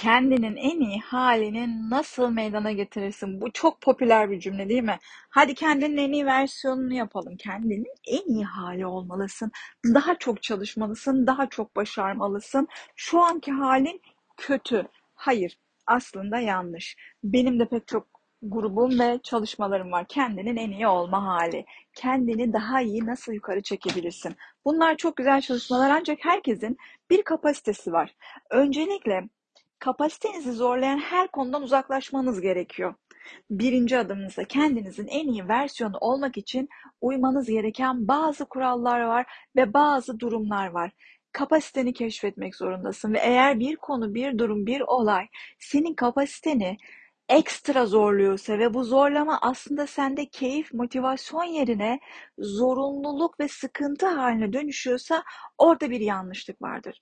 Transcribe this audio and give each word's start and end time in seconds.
Kendinin 0.00 0.56
en 0.56 0.80
iyi 0.80 1.00
halini 1.00 1.90
nasıl 1.90 2.30
meydana 2.30 2.72
getirirsin? 2.72 3.40
Bu 3.40 3.52
çok 3.52 3.80
popüler 3.80 4.30
bir 4.30 4.40
cümle 4.40 4.68
değil 4.68 4.82
mi? 4.82 4.98
Hadi 5.30 5.54
kendinin 5.54 5.96
en 5.96 6.12
iyi 6.12 6.26
versiyonunu 6.26 6.94
yapalım. 6.94 7.36
Kendinin 7.36 7.86
en 8.06 8.34
iyi 8.34 8.44
hali 8.44 8.86
olmalısın. 8.86 9.50
Daha 9.84 10.14
çok 10.18 10.42
çalışmalısın, 10.42 11.26
daha 11.26 11.48
çok 11.48 11.76
başarmalısın. 11.76 12.68
Şu 12.96 13.20
anki 13.20 13.52
halin 13.52 14.00
kötü. 14.36 14.88
Hayır, 15.14 15.58
aslında 15.86 16.38
yanlış. 16.38 16.96
Benim 17.24 17.60
de 17.60 17.68
pek 17.68 17.88
çok 17.88 18.06
grubum 18.42 18.98
ve 19.00 19.20
çalışmalarım 19.22 19.92
var. 19.92 20.06
Kendinin 20.08 20.56
en 20.56 20.70
iyi 20.70 20.86
olma 20.86 21.24
hali. 21.26 21.64
Kendini 21.94 22.52
daha 22.52 22.80
iyi 22.80 23.06
nasıl 23.06 23.32
yukarı 23.32 23.62
çekebilirsin? 23.62 24.36
Bunlar 24.64 24.96
çok 24.96 25.16
güzel 25.16 25.40
çalışmalar 25.40 25.90
ancak 25.90 26.18
herkesin 26.24 26.76
bir 27.10 27.22
kapasitesi 27.22 27.92
var. 27.92 28.14
Öncelikle 28.50 29.28
kapasitenizi 29.80 30.52
zorlayan 30.52 30.98
her 30.98 31.28
konudan 31.28 31.62
uzaklaşmanız 31.62 32.40
gerekiyor. 32.40 32.94
Birinci 33.50 33.98
adımınızda 33.98 34.44
kendinizin 34.44 35.06
en 35.06 35.28
iyi 35.28 35.48
versiyonu 35.48 35.96
olmak 36.00 36.36
için 36.36 36.68
uymanız 37.00 37.46
gereken 37.50 38.08
bazı 38.08 38.44
kurallar 38.44 39.00
var 39.00 39.26
ve 39.56 39.74
bazı 39.74 40.20
durumlar 40.20 40.66
var. 40.66 40.92
Kapasiteni 41.32 41.92
keşfetmek 41.92 42.56
zorundasın 42.56 43.12
ve 43.14 43.18
eğer 43.18 43.60
bir 43.60 43.76
konu, 43.76 44.14
bir 44.14 44.38
durum, 44.38 44.66
bir 44.66 44.80
olay 44.80 45.26
senin 45.58 45.94
kapasiteni 45.94 46.76
ekstra 47.28 47.86
zorluyorsa 47.86 48.58
ve 48.58 48.74
bu 48.74 48.84
zorlama 48.84 49.38
aslında 49.42 49.86
sende 49.86 50.26
keyif, 50.26 50.74
motivasyon 50.74 51.44
yerine 51.44 52.00
zorunluluk 52.38 53.40
ve 53.40 53.48
sıkıntı 53.48 54.06
haline 54.06 54.52
dönüşüyorsa 54.52 55.24
orada 55.58 55.90
bir 55.90 56.00
yanlışlık 56.00 56.62
vardır. 56.62 57.00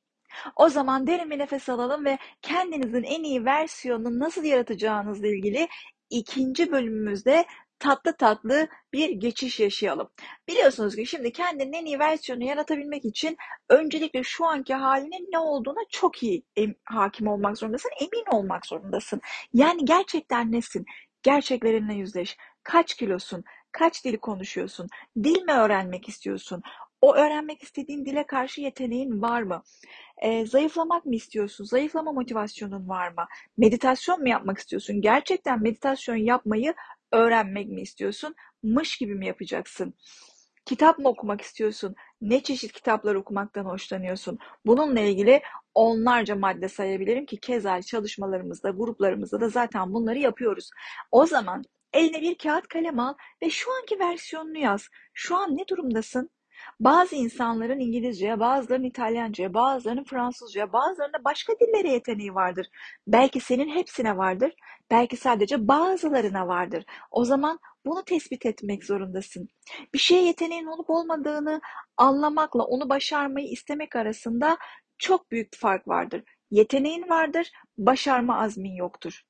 O 0.56 0.68
zaman 0.68 1.06
derin 1.06 1.30
bir 1.30 1.38
nefes 1.38 1.68
alalım 1.68 2.04
ve 2.04 2.18
kendinizin 2.42 3.02
en 3.02 3.22
iyi 3.22 3.44
versiyonunu 3.44 4.18
nasıl 4.18 4.44
yaratacağınızla 4.44 5.26
ilgili 5.28 5.68
ikinci 6.10 6.72
bölümümüzde 6.72 7.44
tatlı 7.78 8.16
tatlı 8.16 8.68
bir 8.92 9.10
geçiş 9.10 9.60
yaşayalım. 9.60 10.10
Biliyorsunuz 10.48 10.96
ki 10.96 11.06
şimdi 11.06 11.32
kendinin 11.32 11.72
en 11.72 11.84
iyi 11.84 11.98
versiyonu 11.98 12.44
yaratabilmek 12.44 13.04
için 13.04 13.36
öncelikle 13.68 14.22
şu 14.22 14.46
anki 14.46 14.74
halinin 14.74 15.28
ne 15.32 15.38
olduğuna 15.38 15.80
çok 15.90 16.22
iyi 16.22 16.42
hakim 16.84 17.26
olmak 17.26 17.58
zorundasın, 17.58 17.90
emin 18.00 18.38
olmak 18.38 18.66
zorundasın. 18.66 19.20
Yani 19.52 19.84
gerçekten 19.84 20.52
nesin? 20.52 20.84
Gerçeklerinle 21.22 21.94
yüzleş. 21.94 22.36
Kaç 22.62 22.94
kilosun? 22.94 23.44
Kaç 23.72 24.04
dil 24.04 24.16
konuşuyorsun? 24.18 24.88
Dil 25.24 25.42
mi 25.42 25.52
öğrenmek 25.52 26.08
istiyorsun? 26.08 26.62
O 27.00 27.14
öğrenmek 27.14 27.62
istediğin 27.62 28.04
dile 28.04 28.26
karşı 28.26 28.60
yeteneğin 28.60 29.22
var 29.22 29.42
mı? 29.42 29.62
Ee, 30.22 30.46
zayıflamak 30.46 31.06
mı 31.06 31.14
istiyorsun? 31.14 31.64
Zayıflama 31.64 32.12
motivasyonun 32.12 32.88
var 32.88 33.08
mı? 33.08 33.26
Meditasyon 33.58 34.20
mu 34.20 34.28
yapmak 34.28 34.58
istiyorsun? 34.58 35.00
Gerçekten 35.00 35.62
meditasyon 35.62 36.16
yapmayı 36.16 36.74
öğrenmek 37.12 37.68
mi 37.68 37.80
istiyorsun? 37.80 38.34
Mış 38.62 38.96
gibi 38.96 39.14
mi 39.14 39.26
yapacaksın? 39.26 39.94
Kitap 40.64 40.98
mı 40.98 41.08
okumak 41.08 41.40
istiyorsun? 41.40 41.94
Ne 42.20 42.42
çeşit 42.42 42.72
kitaplar 42.72 43.14
okumaktan 43.14 43.64
hoşlanıyorsun? 43.64 44.38
Bununla 44.66 45.00
ilgili 45.00 45.42
onlarca 45.74 46.36
madde 46.36 46.68
sayabilirim 46.68 47.26
ki 47.26 47.40
keza 47.40 47.82
çalışmalarımızda, 47.82 48.70
gruplarımızda 48.70 49.40
da 49.40 49.48
zaten 49.48 49.94
bunları 49.94 50.18
yapıyoruz. 50.18 50.70
O 51.10 51.26
zaman 51.26 51.64
eline 51.92 52.20
bir 52.20 52.38
kağıt 52.38 52.68
kalem 52.68 52.98
al 52.98 53.14
ve 53.42 53.50
şu 53.50 53.70
anki 53.80 53.98
versiyonunu 53.98 54.58
yaz. 54.58 54.88
Şu 55.14 55.36
an 55.36 55.56
ne 55.56 55.68
durumdasın? 55.68 56.30
Bazı 56.80 57.16
insanların 57.16 57.78
İngilizce, 57.78 58.40
bazılarının 58.40 58.86
İtalyanca, 58.86 59.54
bazılarının 59.54 60.04
Fransızca, 60.04 60.72
bazılarında 60.72 61.24
başka 61.24 61.52
dillere 61.60 61.90
yeteneği 61.90 62.34
vardır. 62.34 62.66
Belki 63.06 63.40
senin 63.40 63.68
hepsine 63.68 64.16
vardır, 64.16 64.52
belki 64.90 65.16
sadece 65.16 65.68
bazılarına 65.68 66.48
vardır. 66.48 66.84
O 67.10 67.24
zaman 67.24 67.58
bunu 67.86 68.04
tespit 68.04 68.46
etmek 68.46 68.84
zorundasın. 68.84 69.48
Bir 69.94 69.98
şeye 69.98 70.24
yeteneğin 70.24 70.66
olup 70.66 70.90
olmadığını 70.90 71.60
anlamakla 71.96 72.64
onu 72.64 72.88
başarmayı 72.88 73.48
istemek 73.48 73.96
arasında 73.96 74.58
çok 74.98 75.30
büyük 75.30 75.56
fark 75.56 75.88
vardır. 75.88 76.22
Yeteneğin 76.50 77.08
vardır, 77.08 77.50
başarma 77.78 78.40
azmin 78.40 78.74
yoktur. 78.74 79.22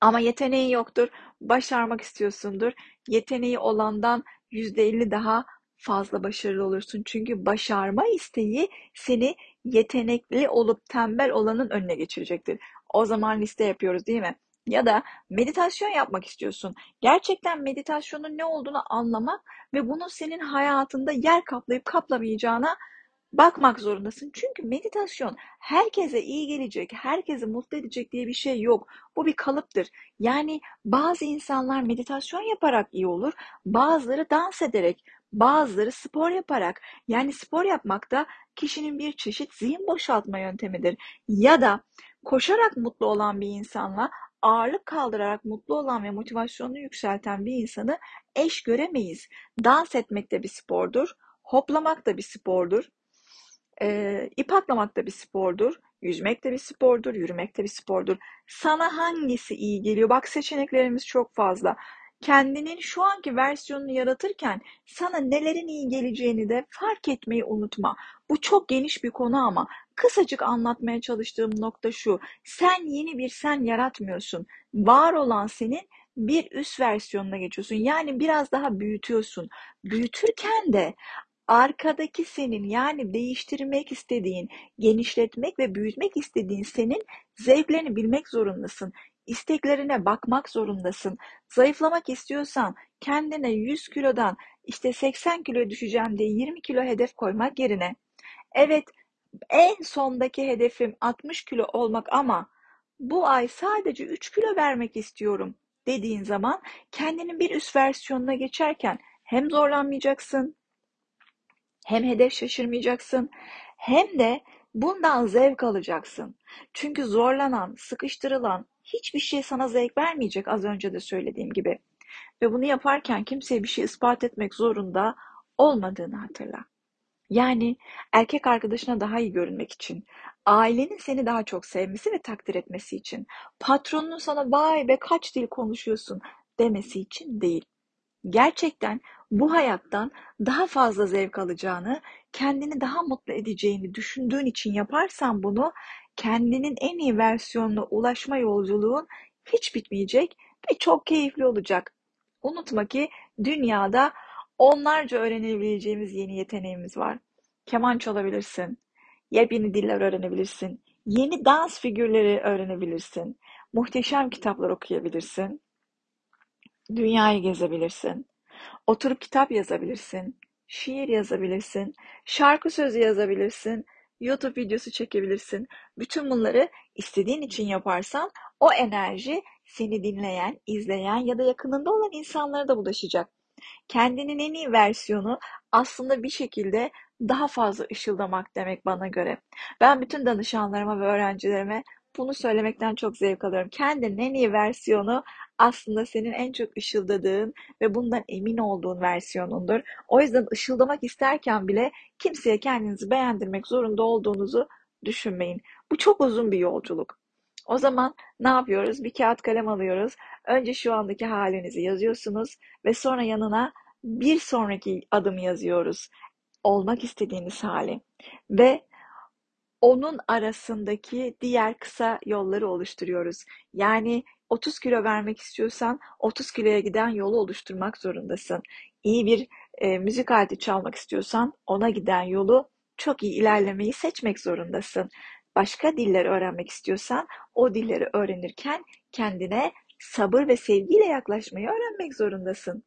Ama 0.00 0.20
yeteneğin 0.20 0.70
yoktur, 0.70 1.08
başarmak 1.40 2.00
istiyorsundur. 2.00 2.72
Yeteneği 3.08 3.58
olandan 3.58 4.24
%50 4.52 5.10
daha 5.10 5.44
fazla 5.78 6.22
başarılı 6.22 6.64
olursun. 6.64 7.02
Çünkü 7.06 7.46
başarma 7.46 8.06
isteği 8.06 8.68
seni 8.94 9.36
yetenekli 9.64 10.48
olup 10.48 10.84
tembel 10.88 11.30
olanın 11.30 11.70
önüne 11.70 11.94
geçirecektir. 11.94 12.58
O 12.94 13.06
zaman 13.06 13.40
liste 13.40 13.64
yapıyoruz 13.64 14.06
değil 14.06 14.20
mi? 14.20 14.36
Ya 14.66 14.86
da 14.86 15.02
meditasyon 15.30 15.88
yapmak 15.88 16.24
istiyorsun. 16.24 16.74
Gerçekten 17.00 17.62
meditasyonun 17.62 18.38
ne 18.38 18.44
olduğunu 18.44 18.82
anlamak 18.90 19.40
ve 19.74 19.88
bunun 19.88 20.08
senin 20.08 20.40
hayatında 20.40 21.12
yer 21.12 21.44
kaplayıp 21.44 21.84
kaplamayacağına 21.84 22.76
bakmak 23.32 23.80
zorundasın. 23.80 24.30
Çünkü 24.34 24.62
meditasyon 24.62 25.36
herkese 25.60 26.22
iyi 26.22 26.46
gelecek, 26.46 26.92
herkesi 26.94 27.46
mutlu 27.46 27.78
edecek 27.78 28.12
diye 28.12 28.26
bir 28.26 28.34
şey 28.34 28.60
yok. 28.60 28.88
Bu 29.16 29.26
bir 29.26 29.32
kalıptır. 29.32 29.88
Yani 30.18 30.60
bazı 30.84 31.24
insanlar 31.24 31.82
meditasyon 31.82 32.40
yaparak 32.40 32.88
iyi 32.92 33.06
olur, 33.06 33.32
bazıları 33.66 34.26
dans 34.30 34.62
ederek, 34.62 35.04
bazıları 35.32 35.92
spor 35.92 36.30
yaparak. 36.30 36.82
Yani 37.08 37.32
spor 37.32 37.64
yapmak 37.64 38.10
da 38.10 38.26
kişinin 38.56 38.98
bir 38.98 39.12
çeşit 39.12 39.54
zihin 39.54 39.86
boşaltma 39.86 40.38
yöntemidir. 40.38 40.96
Ya 41.28 41.60
da 41.60 41.80
koşarak 42.24 42.76
mutlu 42.76 43.06
olan 43.06 43.40
bir 43.40 43.48
insanla 43.48 44.10
ağırlık 44.42 44.86
kaldırarak 44.86 45.44
mutlu 45.44 45.74
olan 45.74 46.04
ve 46.04 46.10
motivasyonunu 46.10 46.78
yükselten 46.78 47.44
bir 47.44 47.52
insanı 47.52 47.98
eş 48.36 48.62
göremeyiz. 48.62 49.28
Dans 49.64 49.94
etmek 49.94 50.32
de 50.32 50.42
bir 50.42 50.48
spordur. 50.48 51.08
Hoplamak 51.42 52.06
da 52.06 52.16
bir 52.16 52.22
spordur. 52.22 52.84
E, 53.82 54.30
ip 54.36 54.52
atlamak 54.52 54.96
da 54.96 55.06
bir 55.06 55.10
spordur. 55.10 55.74
Yüzmek 56.02 56.44
de 56.44 56.52
bir 56.52 56.58
spordur. 56.58 57.14
Yürümek 57.14 57.56
de 57.56 57.62
bir 57.62 57.68
spordur. 57.68 58.16
Sana 58.46 58.96
hangisi 58.96 59.54
iyi 59.54 59.82
geliyor? 59.82 60.08
Bak 60.08 60.28
seçeneklerimiz 60.28 61.06
çok 61.06 61.34
fazla 61.34 61.76
kendinin 62.20 62.78
şu 62.80 63.02
anki 63.02 63.36
versiyonunu 63.36 63.92
yaratırken 63.92 64.60
sana 64.86 65.18
nelerin 65.18 65.68
iyi 65.68 65.88
geleceğini 65.88 66.48
de 66.48 66.66
fark 66.70 67.08
etmeyi 67.08 67.44
unutma. 67.44 67.96
Bu 68.30 68.40
çok 68.40 68.68
geniş 68.68 69.04
bir 69.04 69.10
konu 69.10 69.46
ama 69.46 69.68
kısacık 69.94 70.42
anlatmaya 70.42 71.00
çalıştığım 71.00 71.60
nokta 71.60 71.92
şu. 71.92 72.20
Sen 72.44 72.86
yeni 72.86 73.18
bir 73.18 73.28
sen 73.28 73.64
yaratmıyorsun. 73.64 74.46
Var 74.74 75.12
olan 75.12 75.46
senin 75.46 75.88
bir 76.16 76.52
üst 76.52 76.80
versiyonuna 76.80 77.36
geçiyorsun. 77.36 77.76
Yani 77.76 78.20
biraz 78.20 78.52
daha 78.52 78.80
büyütüyorsun. 78.80 79.48
Büyütürken 79.84 80.72
de 80.72 80.94
arkadaki 81.48 82.24
senin 82.24 82.64
yani 82.64 83.14
değiştirmek 83.14 83.92
istediğin, 83.92 84.48
genişletmek 84.78 85.58
ve 85.58 85.74
büyütmek 85.74 86.16
istediğin 86.16 86.62
senin 86.62 87.02
zevklerini 87.34 87.96
bilmek 87.96 88.28
zorundasın 88.28 88.92
isteklerine 89.28 90.04
bakmak 90.04 90.48
zorundasın. 90.48 91.18
Zayıflamak 91.48 92.08
istiyorsan 92.08 92.74
kendine 93.00 93.50
100 93.50 93.88
kilodan 93.88 94.36
işte 94.64 94.92
80 94.92 95.42
kilo 95.42 95.70
düşeceğim 95.70 96.18
diye 96.18 96.28
20 96.28 96.62
kilo 96.62 96.82
hedef 96.82 97.14
koymak 97.14 97.58
yerine 97.58 97.94
evet 98.54 98.84
en 99.50 99.74
sondaki 99.82 100.48
hedefim 100.48 100.96
60 101.00 101.44
kilo 101.44 101.64
olmak 101.72 102.12
ama 102.12 102.50
bu 103.00 103.28
ay 103.28 103.48
sadece 103.48 104.04
3 104.04 104.30
kilo 104.30 104.56
vermek 104.56 104.96
istiyorum 104.96 105.54
dediğin 105.86 106.24
zaman 106.24 106.62
kendinin 106.90 107.38
bir 107.40 107.50
üst 107.50 107.76
versiyonuna 107.76 108.34
geçerken 108.34 108.98
hem 109.22 109.50
zorlanmayacaksın 109.50 110.56
hem 111.86 112.04
hedef 112.04 112.32
şaşırmayacaksın 112.32 113.30
hem 113.76 114.18
de 114.18 114.40
bundan 114.74 115.26
zevk 115.26 115.62
alacaksın. 115.62 116.36
Çünkü 116.74 117.04
zorlanan, 117.04 117.74
sıkıştırılan, 117.78 118.66
hiçbir 118.92 119.20
şey 119.20 119.42
sana 119.42 119.68
zevk 119.68 119.98
vermeyecek 119.98 120.48
az 120.48 120.64
önce 120.64 120.92
de 120.92 121.00
söylediğim 121.00 121.50
gibi. 121.50 121.78
Ve 122.42 122.52
bunu 122.52 122.64
yaparken 122.64 123.24
kimseye 123.24 123.62
bir 123.62 123.68
şey 123.68 123.84
ispat 123.84 124.24
etmek 124.24 124.54
zorunda 124.54 125.16
olmadığını 125.58 126.16
hatırla. 126.16 126.64
Yani 127.30 127.76
erkek 128.12 128.46
arkadaşına 128.46 129.00
daha 129.00 129.20
iyi 129.20 129.32
görünmek 129.32 129.72
için, 129.72 130.04
ailenin 130.46 130.98
seni 130.98 131.26
daha 131.26 131.42
çok 131.42 131.66
sevmesi 131.66 132.12
ve 132.12 132.18
takdir 132.18 132.54
etmesi 132.54 132.96
için, 132.96 133.26
patronun 133.60 134.18
sana 134.18 134.50
vay 134.50 134.88
be 134.88 134.98
kaç 134.98 135.36
dil 135.36 135.46
konuşuyorsun 135.46 136.20
demesi 136.58 137.00
için 137.00 137.40
değil. 137.40 137.64
Gerçekten 138.30 139.00
bu 139.30 139.52
hayattan 139.52 140.10
daha 140.46 140.66
fazla 140.66 141.06
zevk 141.06 141.38
alacağını, 141.38 142.00
kendini 142.32 142.80
daha 142.80 143.02
mutlu 143.02 143.32
edeceğini 143.32 143.94
düşündüğün 143.94 144.46
için 144.46 144.72
yaparsan 144.72 145.42
bunu 145.42 145.72
kendinin 146.18 146.76
en 146.82 146.98
iyi 146.98 147.18
versiyonuna 147.18 147.84
ulaşma 147.84 148.38
yolculuğun 148.38 149.08
hiç 149.54 149.76
bitmeyecek 149.76 150.38
ve 150.70 150.78
çok 150.78 151.06
keyifli 151.06 151.46
olacak. 151.46 151.94
Unutma 152.42 152.86
ki 152.86 153.10
dünyada 153.44 154.14
onlarca 154.58 155.18
öğrenebileceğimiz 155.18 156.14
yeni 156.14 156.38
yeteneğimiz 156.38 156.98
var. 156.98 157.18
Keman 157.66 157.98
çalabilirsin, 157.98 158.78
yepyeni 159.32 159.74
diller 159.74 160.02
öğrenebilirsin, 160.02 160.82
Yeni 161.08 161.44
dans 161.44 161.80
figürleri 161.80 162.40
öğrenebilirsin. 162.40 163.38
Muhteşem 163.72 164.30
kitaplar 164.30 164.70
okuyabilirsin. 164.70 165.62
Dünyayı 166.96 167.42
gezebilirsin. 167.42 168.26
Oturup 168.86 169.20
kitap 169.20 169.52
yazabilirsin. 169.52 170.36
Şiir 170.68 171.08
yazabilirsin. 171.08 171.94
Şarkı 172.24 172.70
sözü 172.70 173.00
yazabilirsin. 173.00 173.86
YouTube 174.20 174.60
videosu 174.60 174.90
çekebilirsin. 174.90 175.68
Bütün 175.98 176.30
bunları 176.30 176.68
istediğin 176.94 177.42
için 177.42 177.66
yaparsan 177.66 178.30
o 178.60 178.72
enerji 178.72 179.42
seni 179.64 180.02
dinleyen, 180.02 180.60
izleyen 180.66 181.16
ya 181.16 181.38
da 181.38 181.42
yakınında 181.42 181.90
olan 181.90 182.10
insanlara 182.12 182.68
da 182.68 182.76
bulaşacak. 182.76 183.28
Kendinin 183.88 184.38
en 184.38 184.54
iyi 184.54 184.72
versiyonu 184.72 185.38
aslında 185.72 186.22
bir 186.22 186.30
şekilde 186.30 186.90
daha 187.20 187.48
fazla 187.48 187.86
ışıldamak 187.92 188.56
demek 188.56 188.86
bana 188.86 189.08
göre. 189.08 189.38
Ben 189.80 190.00
bütün 190.00 190.26
danışanlarıma 190.26 191.00
ve 191.00 191.04
öğrencilerime 191.04 191.82
bunu 192.18 192.34
söylemekten 192.34 192.94
çok 192.94 193.16
zevk 193.16 193.44
alıyorum. 193.44 193.68
Kendinin 193.68 194.18
en 194.18 194.34
iyi 194.34 194.52
versiyonu 194.52 195.24
aslında 195.58 196.06
senin 196.06 196.32
en 196.32 196.52
çok 196.52 196.76
ışıldadığın 196.76 197.54
ve 197.82 197.94
bundan 197.94 198.24
emin 198.28 198.58
olduğun 198.58 199.00
versiyonundur. 199.00 199.80
O 200.08 200.20
yüzden 200.20 200.46
ışıldamak 200.52 201.04
isterken 201.04 201.68
bile 201.68 201.92
kimseye 202.18 202.60
kendinizi 202.60 203.10
beğendirmek 203.10 203.66
zorunda 203.66 204.02
olduğunuzu 204.02 204.68
düşünmeyin. 205.04 205.60
Bu 205.92 205.98
çok 205.98 206.20
uzun 206.20 206.52
bir 206.52 206.58
yolculuk. 206.58 207.18
O 207.66 207.78
zaman 207.78 208.14
ne 208.40 208.48
yapıyoruz? 208.48 209.04
Bir 209.04 209.12
kağıt 209.12 209.42
kalem 209.42 209.68
alıyoruz. 209.68 210.16
Önce 210.46 210.74
şu 210.74 210.94
andaki 210.94 211.26
halinizi 211.26 211.80
yazıyorsunuz 211.82 212.56
ve 212.84 212.94
sonra 212.94 213.22
yanına 213.22 213.72
bir 214.04 214.38
sonraki 214.38 215.00
adımı 215.10 215.40
yazıyoruz. 215.40 216.08
Olmak 216.62 217.04
istediğiniz 217.04 217.64
hali. 217.64 218.00
Ve 218.50 218.87
onun 219.80 220.18
arasındaki 220.28 221.36
diğer 221.40 221.78
kısa 221.78 222.18
yolları 222.26 222.68
oluşturuyoruz. 222.68 223.44
Yani 223.74 224.24
30 224.48 224.78
kilo 224.78 225.04
vermek 225.04 225.38
istiyorsan 225.38 226.00
30 226.18 226.50
kiloya 226.50 226.80
giden 226.80 227.08
yolu 227.08 227.36
oluşturmak 227.36 227.96
zorundasın. 227.96 228.62
İyi 229.04 229.26
bir 229.26 229.46
e, 229.78 229.98
müzik 229.98 230.30
aleti 230.30 230.58
çalmak 230.58 230.94
istiyorsan 230.94 231.52
ona 231.66 231.90
giden 231.90 232.22
yolu 232.22 232.70
çok 232.96 233.22
iyi 233.22 233.40
ilerlemeyi 233.40 233.92
seçmek 233.92 234.40
zorundasın. 234.40 235.08
Başka 235.56 235.96
diller 235.96 236.24
öğrenmek 236.24 236.68
istiyorsan 236.68 237.26
o 237.54 237.74
dilleri 237.74 238.08
öğrenirken 238.12 238.84
kendine 239.12 239.72
sabır 239.98 240.48
ve 240.48 240.56
sevgiyle 240.56 241.04
yaklaşmayı 241.04 241.68
öğrenmek 241.68 242.16
zorundasın. 242.16 242.84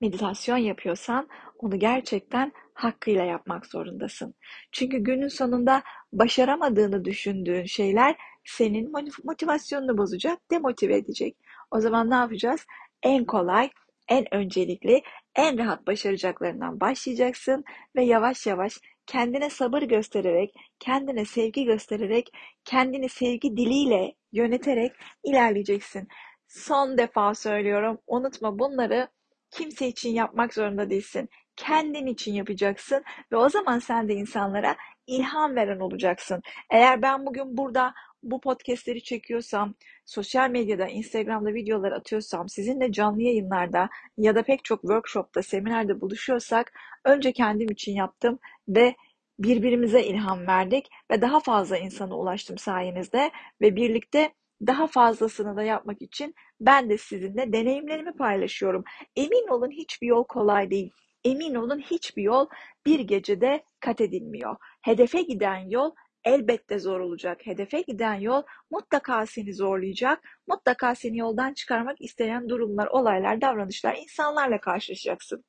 Meditasyon 0.00 0.56
yapıyorsan 0.56 1.28
onu 1.58 1.78
gerçekten 1.78 2.52
hakkıyla 2.84 3.24
yapmak 3.24 3.66
zorundasın. 3.66 4.34
Çünkü 4.72 4.98
günün 4.98 5.28
sonunda 5.28 5.82
başaramadığını 6.12 7.04
düşündüğün 7.04 7.64
şeyler 7.64 8.16
senin 8.44 8.92
motivasyonunu 9.24 9.98
bozacak, 9.98 10.50
demotive 10.50 10.96
edecek. 10.96 11.36
O 11.70 11.80
zaman 11.80 12.10
ne 12.10 12.14
yapacağız? 12.14 12.66
En 13.02 13.24
kolay, 13.24 13.70
en 14.08 14.34
öncelikli, 14.34 15.02
en 15.36 15.58
rahat 15.58 15.86
başaracaklarından 15.86 16.80
başlayacaksın 16.80 17.64
ve 17.96 18.04
yavaş 18.04 18.46
yavaş 18.46 18.78
kendine 19.06 19.50
sabır 19.50 19.82
göstererek, 19.82 20.54
kendine 20.78 21.24
sevgi 21.24 21.64
göstererek, 21.64 22.32
kendini 22.64 23.08
sevgi 23.08 23.56
diliyle 23.56 24.14
yöneterek 24.32 24.92
ilerleyeceksin. 25.24 26.08
Son 26.48 26.98
defa 26.98 27.34
söylüyorum, 27.34 27.98
unutma 28.06 28.58
bunları 28.58 29.08
kimse 29.50 29.88
için 29.88 30.10
yapmak 30.10 30.54
zorunda 30.54 30.90
değilsin. 30.90 31.28
Kendin 31.60 32.06
için 32.06 32.34
yapacaksın 32.34 33.04
ve 33.32 33.36
o 33.36 33.48
zaman 33.48 33.78
sen 33.78 34.08
de 34.08 34.14
insanlara 34.14 34.76
ilham 35.06 35.56
veren 35.56 35.80
olacaksın. 35.80 36.42
Eğer 36.70 37.02
ben 37.02 37.26
bugün 37.26 37.56
burada 37.56 37.94
bu 38.22 38.40
podcastleri 38.40 39.02
çekiyorsam, 39.02 39.74
sosyal 40.06 40.50
medyada, 40.50 40.86
Instagram'da 40.86 41.54
videolar 41.54 41.92
atıyorsam, 41.92 42.48
sizinle 42.48 42.92
canlı 42.92 43.22
yayınlarda 43.22 43.88
ya 44.18 44.34
da 44.34 44.42
pek 44.42 44.64
çok 44.64 44.80
workshopta, 44.80 45.42
seminerde 45.42 46.00
buluşuyorsak 46.00 46.72
önce 47.04 47.32
kendim 47.32 47.70
için 47.70 47.92
yaptım 47.92 48.38
ve 48.68 48.94
birbirimize 49.38 50.02
ilham 50.02 50.46
verdik 50.46 50.88
ve 51.10 51.22
daha 51.22 51.40
fazla 51.40 51.78
insana 51.78 52.18
ulaştım 52.18 52.58
sayenizde 52.58 53.30
ve 53.60 53.76
birlikte 53.76 54.32
daha 54.66 54.86
fazlasını 54.86 55.56
da 55.56 55.62
yapmak 55.62 56.02
için 56.02 56.34
ben 56.60 56.90
de 56.90 56.98
sizinle 56.98 57.52
deneyimlerimi 57.52 58.12
paylaşıyorum. 58.12 58.84
Emin 59.16 59.48
olun 59.48 59.70
hiçbir 59.70 60.06
yol 60.06 60.24
kolay 60.24 60.70
değil. 60.70 60.90
Emin 61.24 61.54
olun 61.54 61.78
hiçbir 61.78 62.22
yol 62.22 62.46
bir 62.86 63.00
gecede 63.00 63.64
kat 63.80 64.00
edilmiyor. 64.00 64.56
Hedefe 64.82 65.22
giden 65.22 65.68
yol 65.68 65.90
elbette 66.24 66.78
zor 66.78 67.00
olacak. 67.00 67.46
Hedefe 67.46 67.80
giden 67.80 68.14
yol 68.14 68.42
mutlaka 68.70 69.26
seni 69.26 69.54
zorlayacak. 69.54 70.20
Mutlaka 70.46 70.94
seni 70.94 71.18
yoldan 71.18 71.54
çıkarmak 71.54 72.00
isteyen 72.00 72.48
durumlar, 72.48 72.86
olaylar, 72.86 73.40
davranışlar, 73.40 73.96
insanlarla 73.96 74.60
karşılaşacaksın. 74.60 75.44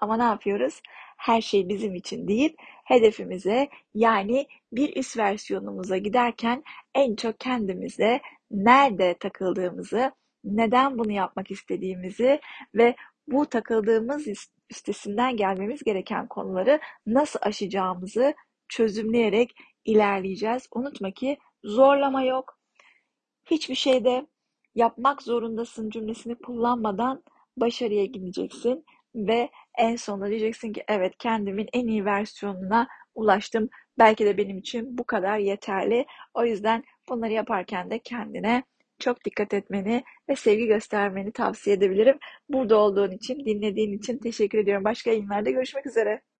Ama 0.00 0.16
ne 0.16 0.22
yapıyoruz? 0.22 0.80
Her 1.16 1.40
şey 1.40 1.68
bizim 1.68 1.94
için 1.94 2.28
deyip 2.28 2.54
hedefimize 2.84 3.68
yani 3.94 4.46
bir 4.72 4.96
üst 4.96 5.18
versiyonumuza 5.18 5.96
giderken 5.96 6.62
en 6.94 7.16
çok 7.16 7.40
kendimize 7.40 8.20
nerede 8.50 9.14
takıldığımızı, 9.20 10.12
neden 10.44 10.98
bunu 10.98 11.12
yapmak 11.12 11.50
istediğimizi 11.50 12.40
ve 12.74 12.96
bu 13.28 13.46
takıldığımız 13.46 14.26
üstesinden 14.72 15.36
gelmemiz 15.36 15.82
gereken 15.82 16.28
konuları 16.28 16.80
nasıl 17.06 17.38
aşacağımızı 17.42 18.34
çözümleyerek 18.68 19.54
ilerleyeceğiz. 19.84 20.68
Unutma 20.74 21.10
ki 21.10 21.38
zorlama 21.64 22.22
yok. 22.22 22.58
Hiçbir 23.50 23.74
şeyde 23.74 24.26
yapmak 24.74 25.22
zorundasın 25.22 25.90
cümlesini 25.90 26.34
kullanmadan 26.34 27.22
başarıya 27.56 28.04
gideceksin 28.04 28.84
ve 29.14 29.50
en 29.78 29.96
sonunda 29.96 30.28
diyeceksin 30.30 30.72
ki 30.72 30.84
evet 30.88 31.14
kendimin 31.18 31.68
en 31.72 31.86
iyi 31.86 32.04
versiyonuna 32.04 32.88
ulaştım. 33.14 33.68
Belki 33.98 34.26
de 34.26 34.36
benim 34.36 34.58
için 34.58 34.98
bu 34.98 35.04
kadar 35.04 35.38
yeterli. 35.38 36.06
O 36.34 36.44
yüzden 36.44 36.84
bunları 37.08 37.32
yaparken 37.32 37.90
de 37.90 37.98
kendine 37.98 38.62
çok 39.02 39.24
dikkat 39.24 39.54
etmeni 39.54 40.04
ve 40.28 40.36
sevgi 40.36 40.66
göstermeni 40.66 41.32
tavsiye 41.32 41.76
edebilirim. 41.76 42.18
Burada 42.48 42.76
olduğun 42.76 43.10
için, 43.10 43.44
dinlediğin 43.46 43.98
için 43.98 44.18
teşekkür 44.18 44.58
ediyorum. 44.58 44.84
Başka 44.84 45.10
yayınlarda 45.10 45.50
görüşmek 45.50 45.86
üzere. 45.86 46.22